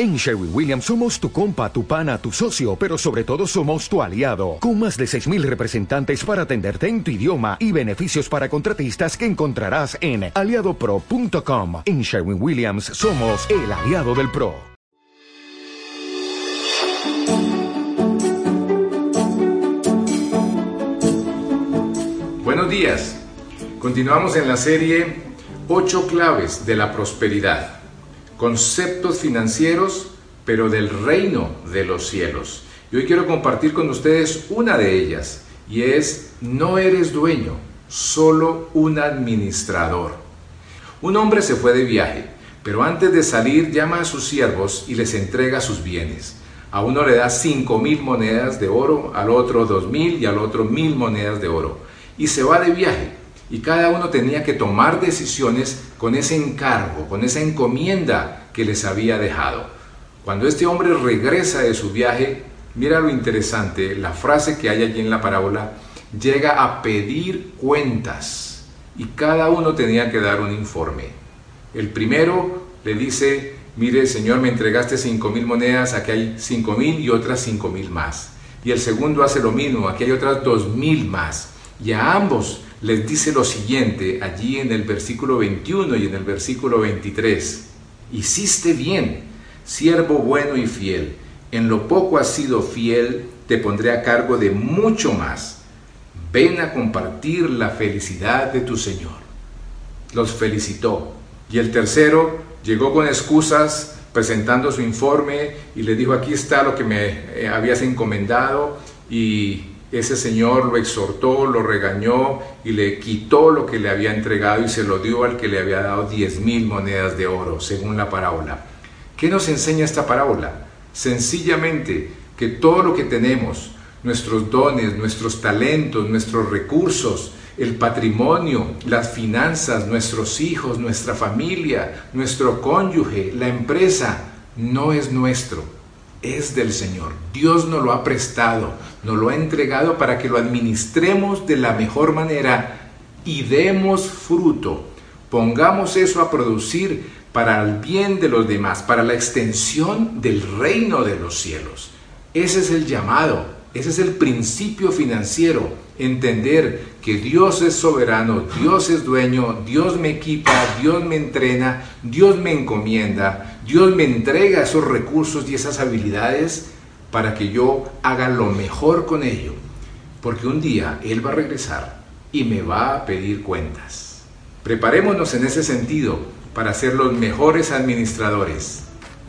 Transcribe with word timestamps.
En 0.00 0.14
Sherwin 0.14 0.50
Williams 0.54 0.84
somos 0.84 1.18
tu 1.18 1.32
compa, 1.32 1.72
tu 1.72 1.84
pana, 1.84 2.18
tu 2.18 2.30
socio, 2.30 2.76
pero 2.76 2.96
sobre 2.96 3.24
todo 3.24 3.48
somos 3.48 3.88
tu 3.88 4.00
aliado, 4.00 4.58
con 4.60 4.78
más 4.78 4.96
de 4.96 5.06
6.000 5.06 5.42
representantes 5.42 6.22
para 6.22 6.42
atenderte 6.42 6.86
en 6.86 7.02
tu 7.02 7.10
idioma 7.10 7.56
y 7.58 7.72
beneficios 7.72 8.28
para 8.28 8.48
contratistas 8.48 9.16
que 9.16 9.26
encontrarás 9.26 9.98
en 10.00 10.30
aliadopro.com. 10.32 11.82
En 11.84 12.02
Sherwin 12.02 12.40
Williams 12.40 12.84
somos 12.84 13.50
el 13.50 13.72
aliado 13.72 14.14
del 14.14 14.30
PRO. 14.30 14.54
Buenos 22.44 22.70
días. 22.70 23.16
Continuamos 23.80 24.36
en 24.36 24.46
la 24.46 24.56
serie 24.56 25.16
8 25.66 26.06
claves 26.06 26.64
de 26.64 26.76
la 26.76 26.92
prosperidad 26.92 27.77
conceptos 28.38 29.18
financieros, 29.18 30.08
pero 30.46 30.70
del 30.70 30.88
reino 30.88 31.50
de 31.70 31.84
los 31.84 32.06
cielos. 32.06 32.62
Y 32.90 32.96
hoy 32.96 33.04
quiero 33.04 33.26
compartir 33.26 33.74
con 33.74 33.90
ustedes 33.90 34.46
una 34.48 34.78
de 34.78 34.94
ellas, 34.94 35.42
y 35.68 35.82
es, 35.82 36.30
no 36.40 36.78
eres 36.78 37.12
dueño, 37.12 37.56
solo 37.88 38.70
un 38.72 38.98
administrador. 38.98 40.12
Un 41.02 41.16
hombre 41.16 41.42
se 41.42 41.56
fue 41.56 41.74
de 41.74 41.84
viaje, 41.84 42.24
pero 42.62 42.82
antes 42.82 43.12
de 43.12 43.22
salir 43.22 43.70
llama 43.72 44.00
a 44.00 44.04
sus 44.04 44.24
siervos 44.24 44.84
y 44.88 44.94
les 44.94 45.12
entrega 45.14 45.60
sus 45.60 45.82
bienes. 45.82 46.36
A 46.70 46.80
uno 46.82 47.04
le 47.04 47.16
da 47.16 47.30
cinco 47.30 47.78
mil 47.78 48.00
monedas 48.00 48.60
de 48.60 48.68
oro, 48.68 49.12
al 49.14 49.30
otro 49.30 49.66
dos 49.66 49.88
mil 49.88 50.22
y 50.22 50.26
al 50.26 50.38
otro 50.38 50.64
mil 50.64 50.94
monedas 50.94 51.40
de 51.40 51.48
oro. 51.48 51.78
Y 52.16 52.28
se 52.28 52.42
va 52.42 52.60
de 52.60 52.72
viaje 52.72 53.12
y 53.50 53.60
cada 53.60 53.90
uno 53.90 54.08
tenía 54.10 54.44
que 54.44 54.52
tomar 54.52 55.00
decisiones 55.00 55.82
con 55.96 56.14
ese 56.14 56.36
encargo, 56.36 57.08
con 57.08 57.24
esa 57.24 57.40
encomienda 57.40 58.48
que 58.52 58.64
les 58.64 58.84
había 58.84 59.18
dejado. 59.18 59.66
Cuando 60.24 60.46
este 60.46 60.66
hombre 60.66 60.92
regresa 60.94 61.62
de 61.62 61.74
su 61.74 61.92
viaje, 61.92 62.42
mira 62.74 63.00
lo 63.00 63.08
interesante, 63.08 63.94
la 63.94 64.12
frase 64.12 64.58
que 64.58 64.68
hay 64.68 64.82
allí 64.82 65.00
en 65.00 65.10
la 65.10 65.20
parábola, 65.20 65.72
llega 66.20 66.62
a 66.62 66.82
pedir 66.82 67.54
cuentas 67.56 68.66
y 68.96 69.04
cada 69.06 69.48
uno 69.48 69.74
tenía 69.74 70.10
que 70.10 70.20
dar 70.20 70.40
un 70.40 70.52
informe. 70.52 71.04
El 71.74 71.88
primero 71.90 72.66
le 72.84 72.94
dice, 72.94 73.54
mire 73.76 74.06
Señor, 74.06 74.40
me 74.40 74.48
entregaste 74.48 74.98
cinco 74.98 75.30
mil 75.30 75.46
monedas, 75.46 75.94
aquí 75.94 76.10
hay 76.10 76.34
cinco 76.38 76.72
mil 76.72 77.00
y 77.00 77.10
otras 77.10 77.40
cinco 77.40 77.68
mil 77.68 77.90
más. 77.90 78.32
Y 78.64 78.72
el 78.72 78.80
segundo 78.80 79.22
hace 79.22 79.40
lo 79.40 79.52
mismo, 79.52 79.88
aquí 79.88 80.04
hay 80.04 80.10
otras 80.10 80.42
dos 80.42 80.68
mil 80.68 81.06
más. 81.06 81.50
Y 81.84 81.92
a 81.92 82.12
ambos 82.14 82.60
les 82.82 83.06
dice 83.06 83.32
lo 83.32 83.44
siguiente 83.44 84.20
allí 84.22 84.58
en 84.58 84.72
el 84.72 84.82
versículo 84.82 85.38
21 85.38 85.96
y 85.96 86.06
en 86.06 86.14
el 86.14 86.24
versículo 86.24 86.80
23. 86.80 87.64
Hiciste 88.12 88.72
bien, 88.72 89.22
siervo 89.64 90.18
bueno 90.18 90.56
y 90.56 90.66
fiel. 90.66 91.16
En 91.50 91.68
lo 91.68 91.88
poco 91.88 92.18
has 92.18 92.28
sido 92.28 92.62
fiel, 92.62 93.26
te 93.46 93.58
pondré 93.58 93.92
a 93.92 94.02
cargo 94.02 94.36
de 94.36 94.50
mucho 94.50 95.12
más. 95.12 95.62
Ven 96.32 96.60
a 96.60 96.72
compartir 96.72 97.48
la 97.48 97.70
felicidad 97.70 98.52
de 98.52 98.60
tu 98.60 98.76
Señor. 98.76 99.18
Los 100.12 100.32
felicitó. 100.32 101.14
Y 101.50 101.58
el 101.58 101.70
tercero 101.70 102.38
llegó 102.62 102.92
con 102.92 103.06
excusas 103.06 103.98
presentando 104.12 104.70
su 104.72 104.82
informe 104.82 105.52
y 105.74 105.82
le 105.82 105.94
dijo, 105.94 106.12
aquí 106.12 106.32
está 106.32 106.62
lo 106.62 106.74
que 106.74 106.84
me 106.84 107.06
eh, 107.34 107.48
habías 107.48 107.82
encomendado 107.82 108.78
y 109.10 109.64
ese 109.90 110.16
señor 110.16 110.66
lo 110.66 110.76
exhortó, 110.76 111.46
lo 111.46 111.62
regañó 111.62 112.40
y 112.62 112.72
le 112.72 112.98
quitó 112.98 113.50
lo 113.50 113.64
que 113.64 113.78
le 113.78 113.88
había 113.88 114.14
entregado 114.14 114.62
y 114.62 114.68
se 114.68 114.82
lo 114.82 114.98
dio 114.98 115.24
al 115.24 115.38
que 115.38 115.48
le 115.48 115.58
había 115.58 115.80
dado 115.80 116.08
diez 116.08 116.40
mil 116.40 116.66
monedas 116.66 117.16
de 117.16 117.26
oro, 117.26 117.58
según 117.60 117.96
la 117.96 118.10
parábola. 118.10 118.66
¿Qué 119.16 119.28
nos 119.28 119.48
enseña 119.48 119.84
esta 119.84 120.06
parábola? 120.06 120.66
Sencillamente 120.92 122.10
que 122.36 122.48
todo 122.48 122.82
lo 122.82 122.94
que 122.94 123.04
tenemos, 123.04 123.70
nuestros 124.02 124.50
dones, 124.50 124.96
nuestros 124.96 125.40
talentos, 125.40 126.08
nuestros 126.08 126.50
recursos, 126.50 127.32
el 127.56 127.74
patrimonio, 127.76 128.66
las 128.86 129.10
finanzas, 129.12 129.86
nuestros 129.86 130.40
hijos, 130.40 130.78
nuestra 130.78 131.14
familia, 131.14 132.08
nuestro 132.12 132.60
cónyuge, 132.60 133.32
la 133.34 133.48
empresa, 133.48 134.24
no 134.56 134.92
es 134.92 135.10
nuestro 135.10 135.77
es 136.22 136.54
del 136.54 136.72
Señor. 136.72 137.12
Dios 137.32 137.66
nos 137.66 137.82
lo 137.82 137.92
ha 137.92 138.04
prestado, 138.04 138.72
nos 139.04 139.16
lo 139.16 139.28
ha 139.28 139.34
entregado 139.34 139.98
para 139.98 140.18
que 140.18 140.28
lo 140.28 140.38
administremos 140.38 141.46
de 141.46 141.56
la 141.56 141.72
mejor 141.72 142.12
manera 142.12 142.90
y 143.24 143.42
demos 143.42 144.08
fruto. 144.08 144.84
Pongamos 145.30 145.96
eso 145.96 146.20
a 146.22 146.30
producir 146.30 147.10
para 147.32 147.62
el 147.62 147.78
bien 147.78 148.20
de 148.20 148.28
los 148.28 148.48
demás, 148.48 148.82
para 148.82 149.02
la 149.02 149.14
extensión 149.14 150.20
del 150.20 150.42
reino 150.58 151.04
de 151.04 151.16
los 151.18 151.38
cielos. 151.38 151.90
Ese 152.34 152.60
es 152.60 152.70
el 152.70 152.86
llamado, 152.86 153.57
ese 153.78 153.90
es 153.90 153.98
el 153.98 154.12
principio 154.12 154.92
financiero, 154.92 155.72
entender 155.98 156.82
que 157.02 157.14
Dios 157.14 157.62
es 157.62 157.74
soberano, 157.74 158.44
Dios 158.60 158.90
es 158.90 159.04
dueño, 159.04 159.62
Dios 159.64 159.98
me 159.98 160.10
equipa, 160.10 160.52
Dios 160.80 161.04
me 161.04 161.16
entrena, 161.16 161.84
Dios 162.02 162.36
me 162.38 162.52
encomienda, 162.52 163.60
Dios 163.66 163.94
me 163.94 164.04
entrega 164.04 164.62
esos 164.62 164.84
recursos 164.84 165.48
y 165.48 165.54
esas 165.54 165.80
habilidades 165.80 166.70
para 167.10 167.34
que 167.34 167.50
yo 167.50 167.90
haga 168.02 168.28
lo 168.28 168.46
mejor 168.46 169.06
con 169.06 169.22
ello, 169.22 169.52
porque 170.22 170.46
un 170.46 170.60
día 170.60 171.00
Él 171.02 171.24
va 171.24 171.32
a 171.32 171.36
regresar 171.36 172.02
y 172.32 172.44
me 172.44 172.62
va 172.62 172.96
a 172.96 173.06
pedir 173.06 173.42
cuentas. 173.42 174.22
Preparémonos 174.62 175.34
en 175.34 175.46
ese 175.46 175.62
sentido 175.62 176.18
para 176.54 176.74
ser 176.74 176.94
los 176.94 177.12
mejores 177.12 177.70
administradores. 177.70 178.82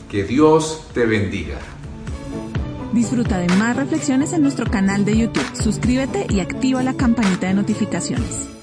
Que 0.10 0.24
Dios 0.24 0.88
te 0.94 1.06
bendiga. 1.06 1.60
Disfruta 2.94 3.38
de 3.38 3.48
más 3.56 3.76
reflexiones 3.76 4.34
en 4.34 4.42
nuestro 4.42 4.66
canal 4.66 5.06
de 5.06 5.18
YouTube. 5.18 5.46
Suscríbete 5.56 6.26
y 6.30 6.40
activa 6.40 6.82
la 6.82 6.96
campanita 6.96 7.48
de 7.48 7.54
notificaciones. 7.54 8.59